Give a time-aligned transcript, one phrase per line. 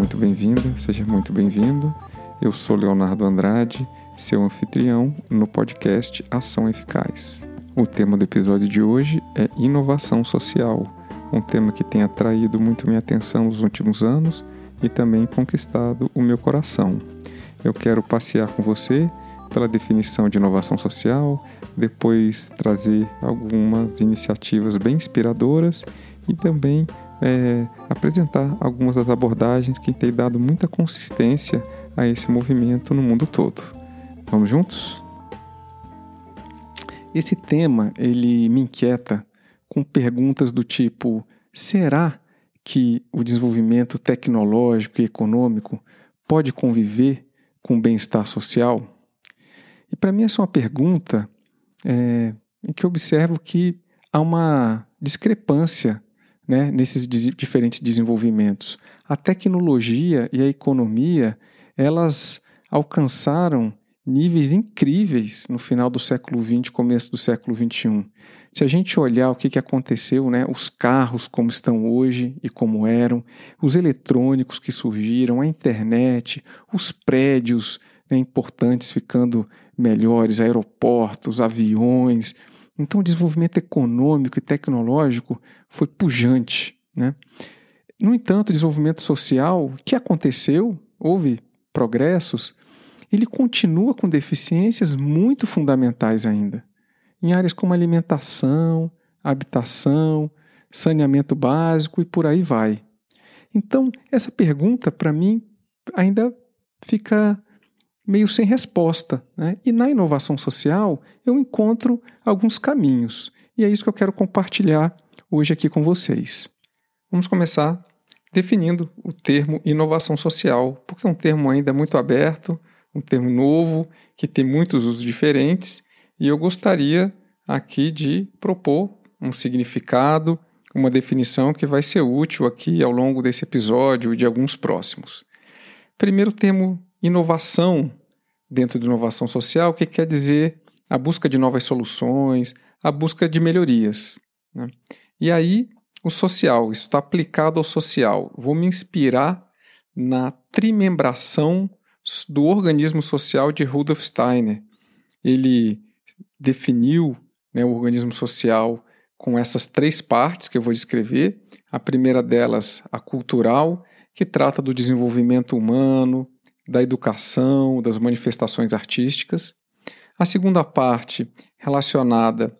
[0.00, 1.94] muito bem-vinda, seja muito bem-vindo.
[2.40, 7.44] Eu sou Leonardo Andrade, seu anfitrião no podcast Ação Eficaz.
[7.76, 10.86] O tema do episódio de hoje é inovação social,
[11.30, 14.42] um tema que tem atraído muito minha atenção nos últimos anos
[14.82, 16.98] e também conquistado o meu coração.
[17.62, 19.06] Eu quero passear com você
[19.52, 21.44] pela definição de inovação social,
[21.76, 25.84] depois trazer algumas iniciativas bem inspiradoras
[26.26, 26.86] e também
[27.20, 31.62] é, apresentar algumas das abordagens que têm dado muita consistência
[31.96, 33.62] a esse movimento no mundo todo.
[34.30, 35.02] Vamos juntos?
[37.14, 39.26] Esse tema ele me inquieta
[39.68, 42.18] com perguntas do tipo: será
[42.62, 45.82] que o desenvolvimento tecnológico e econômico
[46.28, 47.26] pode conviver
[47.62, 48.96] com o bem-estar social?
[49.92, 51.28] E para mim essa é uma pergunta
[51.84, 53.80] é, em que eu observo que
[54.12, 56.02] há uma discrepância
[56.50, 58.76] né, nesses diferentes desenvolvimentos.
[59.08, 61.38] A tecnologia e a economia
[61.76, 63.72] elas alcançaram
[64.04, 68.04] níveis incríveis no final do século XX, começo do século XXI.
[68.52, 72.48] Se a gente olhar o que, que aconteceu, né, os carros como estão hoje e
[72.48, 73.24] como eram,
[73.62, 77.78] os eletrônicos que surgiram, a internet, os prédios
[78.10, 82.34] né, importantes ficando melhores, aeroportos, aviões.
[82.80, 86.74] Então, o desenvolvimento econômico e tecnológico foi pujante.
[86.96, 87.14] Né?
[88.00, 91.40] No entanto, o desenvolvimento social, que aconteceu, houve
[91.74, 92.54] progressos,
[93.12, 96.64] ele continua com deficiências muito fundamentais ainda,
[97.22, 98.90] em áreas como alimentação,
[99.22, 100.30] habitação,
[100.70, 102.82] saneamento básico e por aí vai.
[103.54, 105.42] Então, essa pergunta, para mim,
[105.94, 106.32] ainda
[106.80, 107.38] fica
[108.10, 109.24] meio sem resposta.
[109.36, 109.56] Né?
[109.64, 113.30] E na inovação social eu encontro alguns caminhos.
[113.56, 114.94] E é isso que eu quero compartilhar
[115.30, 116.48] hoje aqui com vocês.
[117.10, 117.80] Vamos começar
[118.32, 122.58] definindo o termo inovação social, porque é um termo ainda muito aberto,
[122.94, 125.82] um termo novo, que tem muitos usos diferentes,
[126.18, 127.12] e eu gostaria
[127.46, 130.38] aqui de propor um significado,
[130.74, 135.24] uma definição que vai ser útil aqui ao longo desse episódio e de alguns próximos.
[135.98, 137.90] Primeiro termo inovação
[138.50, 143.38] dentro de inovação social, que quer dizer a busca de novas soluções, a busca de
[143.38, 144.18] melhorias.
[144.54, 144.68] Né?
[145.20, 145.68] E aí,
[146.02, 148.32] o social, isso está aplicado ao social.
[148.36, 149.46] Vou me inspirar
[149.94, 151.70] na trimembração
[152.28, 154.62] do organismo social de Rudolf Steiner.
[155.22, 155.80] Ele
[156.38, 157.16] definiu
[157.52, 158.84] né, o organismo social
[159.16, 161.40] com essas três partes que eu vou descrever.
[161.70, 163.84] A primeira delas, a cultural,
[164.14, 166.26] que trata do desenvolvimento humano,
[166.68, 169.54] da educação, das manifestações artísticas.
[170.18, 172.56] A segunda parte, relacionada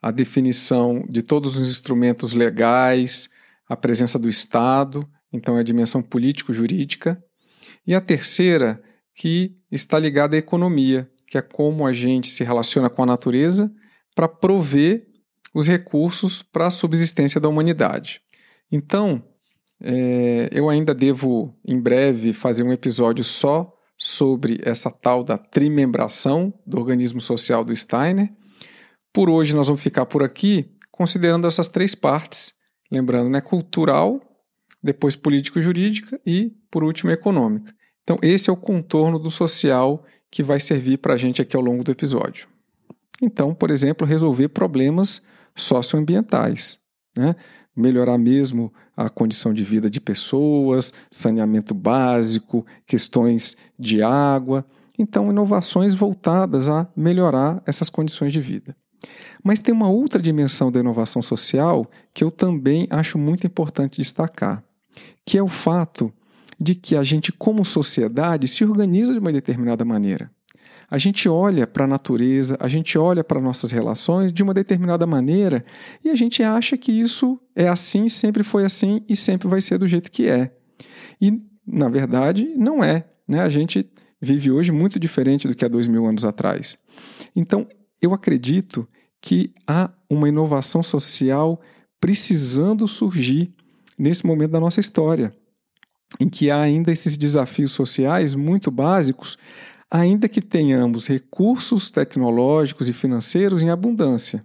[0.00, 3.28] à definição de todos os instrumentos legais,
[3.68, 7.22] a presença do Estado, então é a dimensão político-jurídica.
[7.86, 8.82] E a terceira,
[9.14, 13.70] que está ligada à economia, que é como a gente se relaciona com a natureza
[14.14, 15.06] para prover
[15.52, 18.20] os recursos para a subsistência da humanidade.
[18.70, 19.22] Então,
[19.82, 26.52] é, eu ainda devo, em breve, fazer um episódio só sobre essa tal da trimembração
[26.66, 28.30] do organismo social do Steiner.
[29.12, 32.54] Por hoje, nós vamos ficar por aqui, considerando essas três partes.
[32.90, 34.20] Lembrando, né, cultural,
[34.82, 37.74] depois político-jurídica e, por último, econômica.
[38.02, 41.62] Então, esse é o contorno do social que vai servir para a gente aqui ao
[41.62, 42.46] longo do episódio.
[43.20, 45.22] Então, por exemplo, resolver problemas
[45.54, 46.78] socioambientais.
[47.16, 47.34] Né?
[47.76, 54.64] Melhorar mesmo a condição de vida de pessoas, saneamento básico, questões de água.
[54.98, 58.74] Então, inovações voltadas a melhorar essas condições de vida.
[59.44, 64.64] Mas tem uma outra dimensão da inovação social que eu também acho muito importante destacar,
[65.24, 66.12] que é o fato
[66.58, 70.30] de que a gente, como sociedade, se organiza de uma determinada maneira
[70.90, 75.06] a gente olha para a natureza, a gente olha para nossas relações de uma determinada
[75.06, 75.64] maneira
[76.04, 79.78] e a gente acha que isso é assim, sempre foi assim e sempre vai ser
[79.78, 80.52] do jeito que é.
[81.20, 83.04] E, na verdade, não é.
[83.26, 83.40] Né?
[83.40, 83.90] A gente
[84.20, 86.78] vive hoje muito diferente do que há dois mil anos atrás.
[87.34, 87.66] Então,
[88.00, 88.86] eu acredito
[89.20, 91.60] que há uma inovação social
[92.00, 93.52] precisando surgir
[93.98, 95.34] nesse momento da nossa história,
[96.20, 99.36] em que há ainda esses desafios sociais muito básicos
[99.90, 104.44] ainda que tenhamos recursos tecnológicos e financeiros em abundância.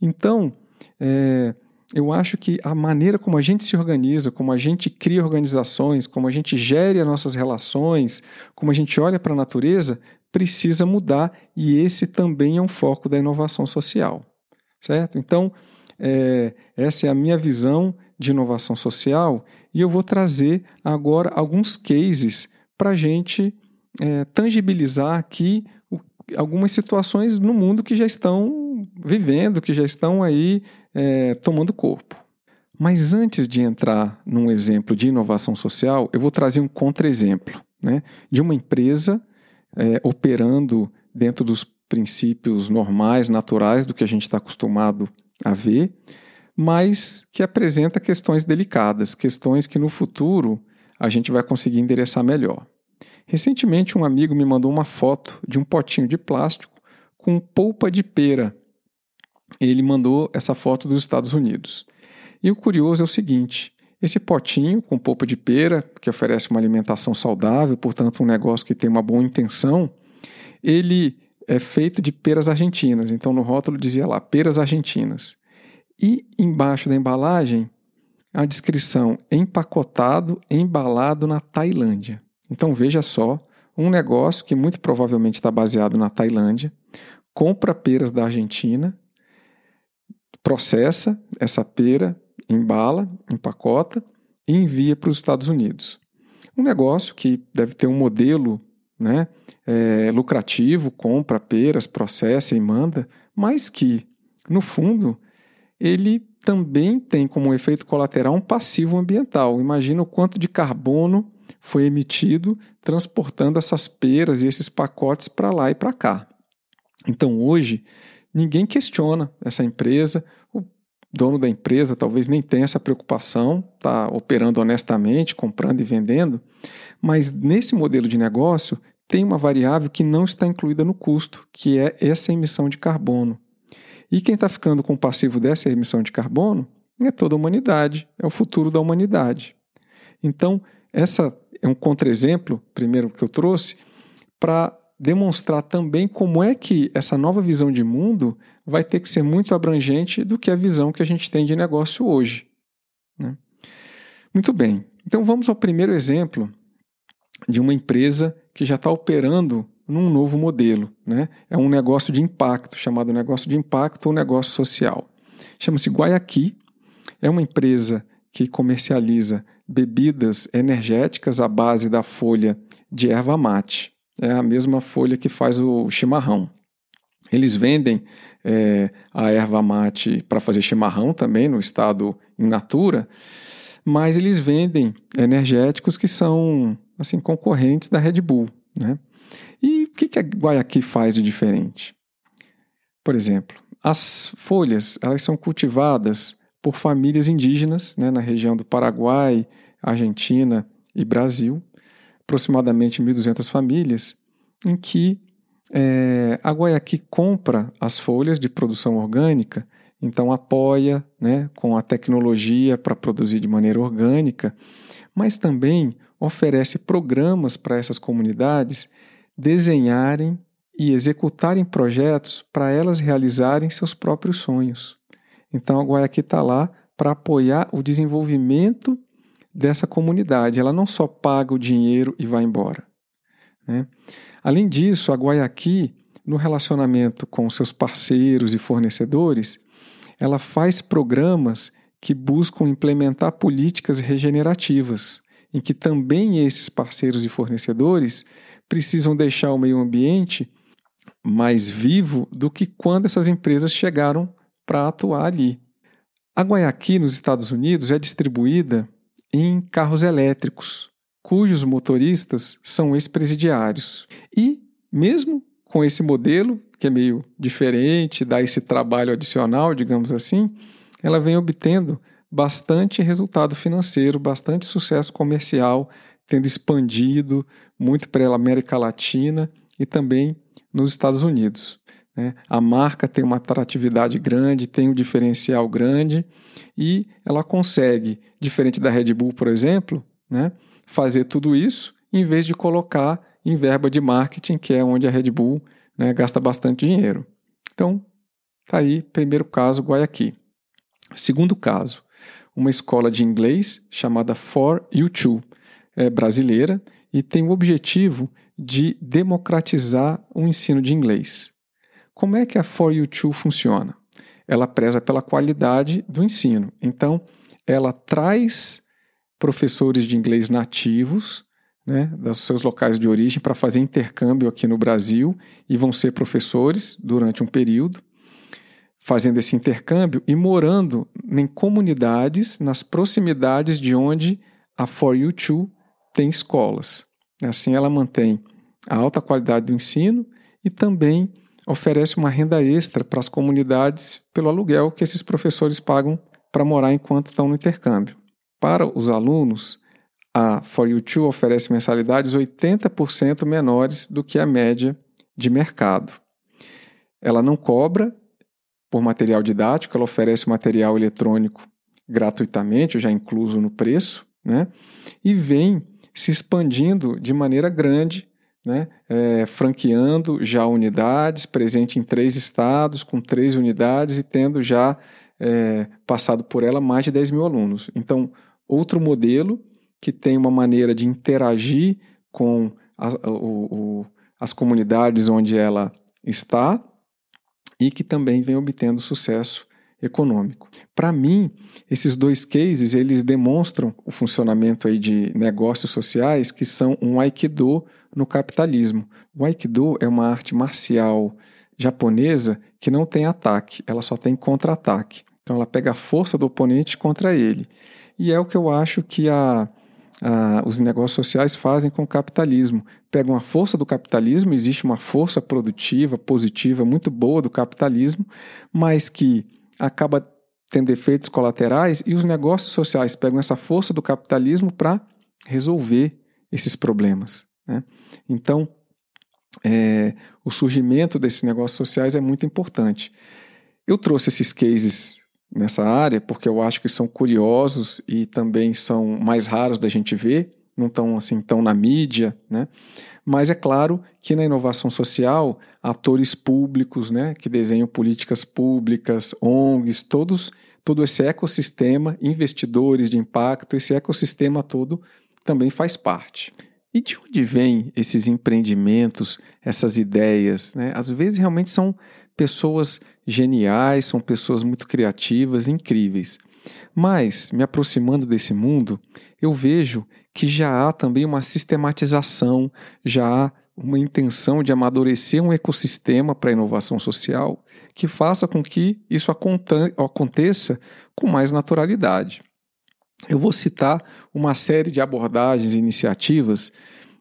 [0.00, 0.52] Então,
[1.00, 1.54] é,
[1.94, 6.06] eu acho que a maneira como a gente se organiza, como a gente cria organizações,
[6.06, 8.22] como a gente gere as nossas relações,
[8.54, 10.00] como a gente olha para a natureza,
[10.32, 14.24] precisa mudar e esse também é um foco da inovação social,
[14.80, 15.16] certo?
[15.16, 15.52] Então,
[15.98, 21.76] é, essa é a minha visão de inovação social e eu vou trazer agora alguns
[21.76, 23.54] cases para a gente
[24.00, 26.00] é, tangibilizar aqui o,
[26.36, 30.62] algumas situações no mundo que já estão vivendo, que já estão aí
[30.94, 32.16] é, tomando corpo.
[32.78, 38.02] Mas antes de entrar num exemplo de inovação social, eu vou trazer um contra-exemplo né,
[38.30, 39.22] de uma empresa
[39.76, 45.08] é, operando dentro dos princípios normais, naturais do que a gente está acostumado
[45.44, 45.92] a ver,
[46.56, 50.60] mas que apresenta questões delicadas, questões que no futuro
[50.98, 52.66] a gente vai conseguir endereçar melhor.
[53.26, 56.74] Recentemente, um amigo me mandou uma foto de um potinho de plástico
[57.16, 58.54] com polpa de pera.
[59.60, 61.86] Ele mandou essa foto dos Estados Unidos.
[62.42, 66.60] E o curioso é o seguinte: esse potinho com polpa de pera, que oferece uma
[66.60, 69.90] alimentação saudável, portanto, um negócio que tem uma boa intenção,
[70.62, 71.16] ele
[71.48, 73.10] é feito de peras argentinas.
[73.10, 75.36] Então, no rótulo dizia lá, peras argentinas.
[76.00, 77.70] E embaixo da embalagem,
[78.32, 82.23] a descrição empacotado, embalado na Tailândia.
[82.50, 83.44] Então, veja só,
[83.76, 86.72] um negócio que muito provavelmente está baseado na Tailândia,
[87.32, 88.96] compra peras da Argentina,
[90.42, 92.16] processa essa pera,
[92.48, 94.04] embala, empacota
[94.46, 95.98] e envia para os Estados Unidos.
[96.56, 98.60] Um negócio que deve ter um modelo
[98.98, 99.26] né,
[99.66, 104.06] é, lucrativo, compra peras, processa e manda, mas que,
[104.48, 105.18] no fundo,
[105.80, 109.60] ele também tem como efeito colateral um passivo ambiental.
[109.60, 115.70] Imagina o quanto de carbono foi emitido transportando essas peras e esses pacotes para lá
[115.70, 116.26] e para cá.
[117.06, 117.84] Então hoje
[118.32, 120.62] ninguém questiona essa empresa, o
[121.12, 126.40] dono da empresa talvez nem tenha essa preocupação, está operando honestamente, comprando e vendendo,
[127.00, 131.78] mas nesse modelo de negócio tem uma variável que não está incluída no custo, que
[131.78, 133.38] é essa emissão de carbono.
[134.10, 136.66] E quem está ficando com o passivo dessa emissão de carbono
[137.00, 139.56] é toda a humanidade, é o futuro da humanidade.
[140.22, 140.62] Então,
[140.94, 143.76] essa é um contra-exemplo, primeiro que eu trouxe,
[144.38, 149.22] para demonstrar também como é que essa nova visão de mundo vai ter que ser
[149.22, 152.46] muito abrangente do que a visão que a gente tem de negócio hoje.
[153.18, 153.36] Né?
[154.32, 156.50] Muito bem, então vamos ao primeiro exemplo
[157.48, 160.92] de uma empresa que já está operando num novo modelo.
[161.04, 161.28] Né?
[161.50, 165.10] É um negócio de impacto, chamado negócio de impacto ou negócio social.
[165.58, 166.56] Chama-se Guayaqui,
[167.20, 172.58] é uma empresa que comercializa bebidas energéticas à base da folha
[172.90, 173.92] de erva mate.
[174.20, 176.48] É a mesma folha que faz o chimarrão.
[177.32, 178.04] Eles vendem
[178.44, 183.08] é, a erva mate para fazer chimarrão também, no estado in natura,
[183.84, 188.48] mas eles vendem energéticos que são assim concorrentes da Red Bull.
[188.78, 188.98] Né?
[189.62, 191.94] E o que, que a Guayaqui faz de diferente?
[193.02, 199.46] Por exemplo, as folhas elas são cultivadas por famílias indígenas né, na região do Paraguai,
[199.82, 201.62] Argentina e Brasil,
[202.22, 204.16] aproximadamente 1.200 famílias,
[204.64, 205.20] em que
[205.70, 209.68] é, a Guayaqui compra as folhas de produção orgânica,
[210.00, 214.56] então apoia né, com a tecnologia para produzir de maneira orgânica,
[215.14, 218.88] mas também oferece programas para essas comunidades
[219.36, 220.38] desenharem
[220.78, 224.98] e executarem projetos para elas realizarem seus próprios sonhos.
[225.54, 228.98] Então a Guayaqui está lá para apoiar o desenvolvimento
[229.54, 230.58] dessa comunidade.
[230.58, 232.84] Ela não só paga o dinheiro e vai embora.
[233.66, 233.86] Né?
[234.42, 235.94] Além disso, a Guayaqui,
[236.26, 239.60] no relacionamento com seus parceiros e fornecedores,
[240.18, 248.24] ela faz programas que buscam implementar políticas regenerativas, em que também esses parceiros e fornecedores
[248.68, 250.50] precisam deixar o meio ambiente
[251.24, 254.34] mais vivo do que quando essas empresas chegaram
[254.66, 255.60] para atuar ali.
[256.36, 258.88] A Guayaqui, nos Estados Unidos, é distribuída
[259.32, 260.90] em carros elétricos,
[261.22, 264.06] cujos motoristas são ex-presidiários.
[264.36, 264.60] E,
[264.92, 270.50] mesmo com esse modelo, que é meio diferente, dá esse trabalho adicional, digamos assim,
[271.02, 275.88] ela vem obtendo bastante resultado financeiro, bastante sucesso comercial,
[276.26, 277.46] tendo expandido
[277.78, 280.36] muito para a América Latina e também
[280.72, 281.78] nos Estados Unidos.
[282.16, 282.34] Né?
[282.48, 286.24] A marca tem uma atratividade grande, tem um diferencial grande
[286.76, 290.52] e ela consegue, diferente da Red Bull, por exemplo, né,
[290.86, 295.10] fazer tudo isso em vez de colocar em verba de marketing, que é onde a
[295.10, 295.60] Red Bull
[295.98, 297.26] né, gasta bastante dinheiro.
[297.72, 298.04] Então,
[298.68, 300.34] tá aí, primeiro caso, Guayaqui.
[301.16, 302.02] Segundo caso,
[302.54, 305.42] uma escola de inglês chamada For You Too,
[305.96, 306.80] é brasileira
[307.12, 311.53] e tem o objetivo de democratizar o ensino de inglês.
[312.14, 313.96] Como é que a For You Too funciona?
[314.46, 316.72] Ela preza pela qualidade do ensino.
[316.80, 317.20] Então,
[317.66, 318.82] ela traz
[319.38, 321.44] professores de inglês nativos,
[321.86, 325.36] né, dos seus locais de origem, para fazer intercâmbio aqui no Brasil
[325.68, 328.00] e vão ser professores durante um período,
[329.00, 334.40] fazendo esse intercâmbio e morando em comunidades nas proximidades de onde
[334.78, 335.70] a For You Too
[336.14, 337.06] tem escolas.
[337.42, 338.42] Assim, ela mantém
[338.88, 340.26] a alta qualidade do ensino
[340.64, 341.30] e também
[341.66, 346.18] oferece uma renda extra para as comunidades pelo aluguel que esses professores pagam
[346.52, 348.16] para morar enquanto estão no intercâmbio.
[348.60, 349.80] Para os alunos,
[350.32, 354.98] a For You Too oferece mensalidades 80% menores do que a média
[355.36, 356.12] de mercado.
[357.20, 358.14] Ela não cobra
[358.90, 361.66] por material didático, ela oferece material eletrônico
[362.08, 364.68] gratuitamente, já incluso no preço, né?
[365.24, 368.28] e vem se expandindo de maneira grande
[368.64, 374.96] né, é, franqueando já unidades, presente em três estados, com três unidades e tendo já
[375.38, 377.90] é, passado por ela mais de 10 mil alunos.
[377.94, 378.32] Então,
[378.66, 379.60] outro modelo
[380.00, 381.98] que tem uma maneira de interagir
[382.30, 384.06] com a, o, o,
[384.40, 385.92] as comunidades onde ela
[386.22, 386.82] está
[387.78, 389.66] e que também vem obtendo sucesso
[390.04, 390.68] econômico.
[390.94, 391.50] Para mim,
[391.90, 397.84] esses dois cases eles demonstram o funcionamento aí de negócios sociais que são um aikido
[398.14, 399.08] no capitalismo.
[399.36, 401.36] O aikido é uma arte marcial
[401.76, 405.22] japonesa que não tem ataque, ela só tem contra-ataque.
[405.42, 407.68] Então ela pega a força do oponente contra ele.
[408.18, 409.68] E é o que eu acho que a,
[410.22, 412.84] a, os negócios sociais fazem com o capitalismo.
[413.10, 418.24] Pegam a força do capitalismo, existe uma força produtiva, positiva, muito boa do capitalismo,
[418.72, 419.44] mas que
[419.78, 420.26] acaba
[420.70, 425.00] tendo efeitos colaterais e os negócios sociais pegam essa força do capitalismo para
[425.46, 426.18] resolver
[426.50, 427.46] esses problemas.
[427.66, 427.82] Né?
[428.28, 428.68] Então,
[429.62, 430.14] é,
[430.44, 433.12] o surgimento desses negócios sociais é muito importante.
[433.86, 435.20] Eu trouxe esses cases
[435.54, 440.16] nessa área porque eu acho que são curiosos e também são mais raros da gente
[440.16, 442.68] ver, não estão assim tão na mídia, né?
[443.24, 450.02] Mas é claro que na inovação social, atores públicos, né, que desenham políticas públicas, ONGs,
[450.02, 450.50] todos,
[450.84, 455.00] todo esse ecossistema, investidores de impacto, esse ecossistema todo
[455.42, 456.52] também faz parte.
[456.92, 460.74] E de onde vêm esses empreendimentos, essas ideias?
[460.74, 460.92] Né?
[460.94, 461.94] Às vezes realmente são
[462.36, 466.38] pessoas geniais, são pessoas muito criativas, incríveis.
[466.94, 469.00] Mas, me aproximando desse mundo,
[469.40, 472.70] eu vejo que já há também uma sistematização,
[473.04, 478.62] já há uma intenção de amadurecer um ecossistema para a inovação social que faça com
[478.62, 480.78] que isso aconteça
[481.14, 482.42] com mais naturalidade.
[483.28, 484.02] Eu vou citar
[484.32, 486.72] uma série de abordagens e iniciativas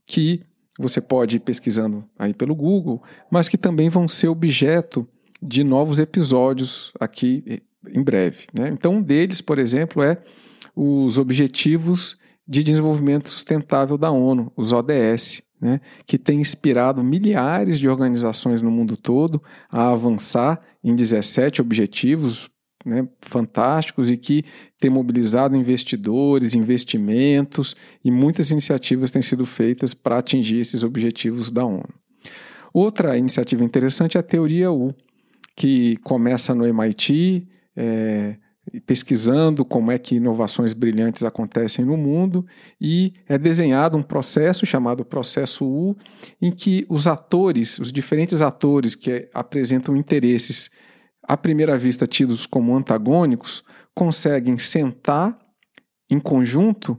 [0.06, 0.42] que
[0.78, 5.08] você pode ir pesquisando aí pelo Google, mas que também vão ser objeto
[5.42, 8.46] de novos episódios aqui em breve.
[8.54, 8.70] Né?
[8.70, 10.18] Então, um deles, por exemplo, é
[10.76, 15.80] os Objetivos de Desenvolvimento Sustentável da ONU, os ODS, né?
[16.06, 22.50] que tem inspirado milhares de organizações no mundo todo a avançar em 17 objetivos
[22.86, 24.44] né, fantásticos e que
[24.80, 31.66] tem mobilizado investidores, investimentos e muitas iniciativas têm sido feitas para atingir esses objetivos da
[31.66, 31.88] ONU.
[32.74, 34.94] Outra iniciativa interessante é a Teoria U,
[35.56, 38.36] que começa no MIT, é,
[38.86, 42.46] pesquisando como é que inovações brilhantes acontecem no mundo
[42.80, 45.98] e é desenhado um processo chamado processo U,
[46.42, 50.70] em que os atores, os diferentes atores que apresentam interesses
[51.24, 53.64] à primeira vista tidos como antagônicos,
[53.94, 55.38] conseguem sentar
[56.10, 56.98] em conjunto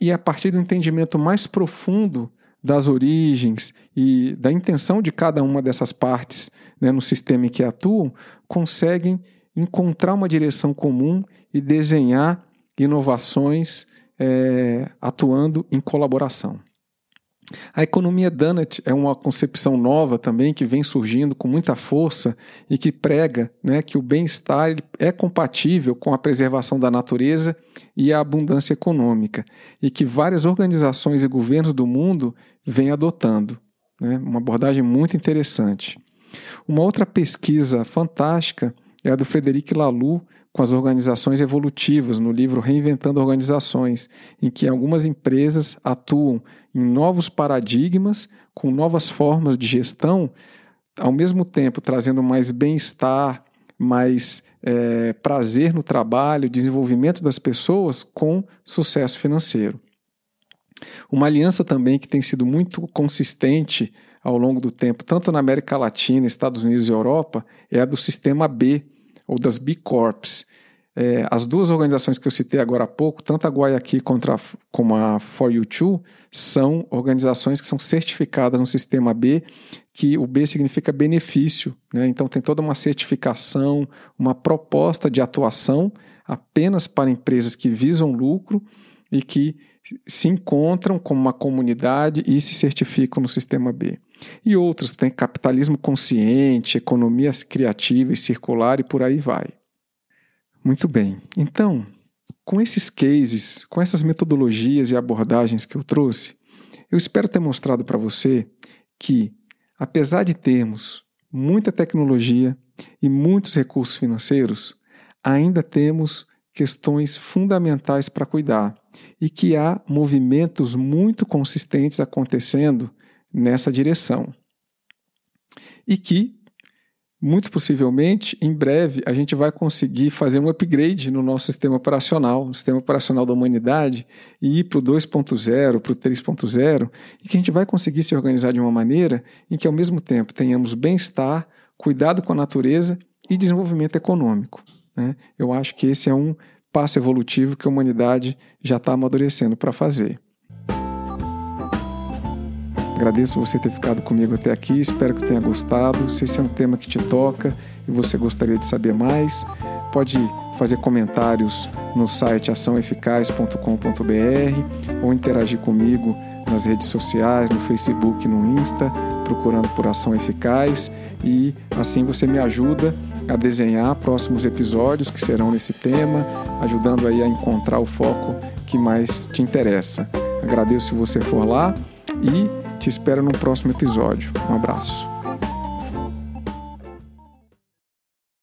[0.00, 2.30] e a partir do entendimento mais profundo
[2.62, 7.62] das origens e da intenção de cada uma dessas partes né, no sistema em que
[7.62, 8.12] atuam,
[8.48, 9.20] conseguem
[9.56, 11.22] encontrar uma direção comum
[11.52, 12.44] e desenhar
[12.78, 13.86] inovações
[14.18, 16.60] é, atuando em colaboração.
[17.72, 22.36] A economia Donut é uma concepção nova também que vem surgindo com muita força
[22.68, 27.56] e que prega né, que o bem-estar é compatível com a preservação da natureza
[27.96, 29.44] e a abundância econômica
[29.80, 32.34] e que várias organizações e governos do mundo
[32.66, 33.56] vêm adotando.
[34.00, 35.96] Né, uma abordagem muito interessante.
[36.66, 38.74] Uma outra pesquisa fantástica
[39.06, 40.20] é a do Frederic Laloux
[40.52, 44.08] com as organizações evolutivas, no livro Reinventando Organizações,
[44.42, 46.42] em que algumas empresas atuam
[46.74, 50.30] em novos paradigmas, com novas formas de gestão,
[50.98, 53.44] ao mesmo tempo trazendo mais bem-estar,
[53.78, 59.78] mais é, prazer no trabalho, desenvolvimento das pessoas com sucesso financeiro.
[61.12, 63.92] Uma aliança também que tem sido muito consistente
[64.24, 67.96] ao longo do tempo, tanto na América Latina, Estados Unidos e Europa, é a do
[67.96, 68.82] sistema B,
[69.26, 70.44] ou das B Corps.
[70.94, 74.40] é, as duas organizações que eu citei agora há pouco, tanto a Guayaki contra,
[74.72, 76.02] como a For You Too,
[76.32, 79.42] são organizações que são certificadas no sistema B,
[79.92, 82.06] que o B significa benefício, né?
[82.06, 85.90] então tem toda uma certificação, uma proposta de atuação
[86.26, 88.60] apenas para empresas que visam lucro
[89.10, 89.54] e que
[90.06, 93.98] se encontram como uma comunidade e se certificam no sistema B.
[94.44, 99.46] E outras têm capitalismo consciente, economia criativa e circular e por aí vai.
[100.64, 101.20] Muito bem.
[101.36, 101.86] Então,
[102.44, 106.36] com esses cases, com essas metodologias e abordagens que eu trouxe,
[106.90, 108.46] eu espero ter mostrado para você
[108.98, 109.32] que,
[109.78, 111.02] apesar de termos
[111.32, 112.56] muita tecnologia
[113.02, 114.74] e muitos recursos financeiros,
[115.22, 118.76] ainda temos questões fundamentais para cuidar
[119.20, 122.90] e que há movimentos muito consistentes acontecendo
[123.36, 124.32] nessa direção.
[125.86, 126.34] E que
[127.20, 132.44] muito possivelmente, em breve, a gente vai conseguir fazer um upgrade no nosso sistema operacional,
[132.44, 134.06] no sistema operacional da humanidade,
[134.40, 136.90] e ir para o 2.0, para o 3.0,
[137.24, 140.00] e que a gente vai conseguir se organizar de uma maneira em que, ao mesmo
[140.00, 141.46] tempo, tenhamos bem-estar,
[141.78, 142.98] cuidado com a natureza
[143.30, 144.62] e desenvolvimento econômico.
[144.94, 145.16] Né?
[145.38, 146.34] Eu acho que esse é um
[146.70, 150.20] passo evolutivo que a humanidade já está amadurecendo para fazer.
[152.96, 156.08] Agradeço você ter ficado comigo até aqui, espero que tenha gostado.
[156.08, 157.54] Se esse é um tema que te toca
[157.86, 159.44] e você gostaria de saber mais,
[159.92, 160.18] pode
[160.58, 166.16] fazer comentários no site açãoeficaz.com.br ou interagir comigo
[166.50, 168.90] nas redes sociais, no Facebook no Insta,
[169.24, 170.90] procurando por Ação Eficaz
[171.22, 172.94] e assim você me ajuda
[173.28, 176.24] a desenhar próximos episódios que serão nesse tema,
[176.62, 178.36] ajudando aí a encontrar o foco
[178.66, 180.08] que mais te interessa.
[180.42, 181.74] Agradeço se você for lá
[182.22, 184.30] e te espero no próximo episódio.
[184.50, 185.15] Um abraço.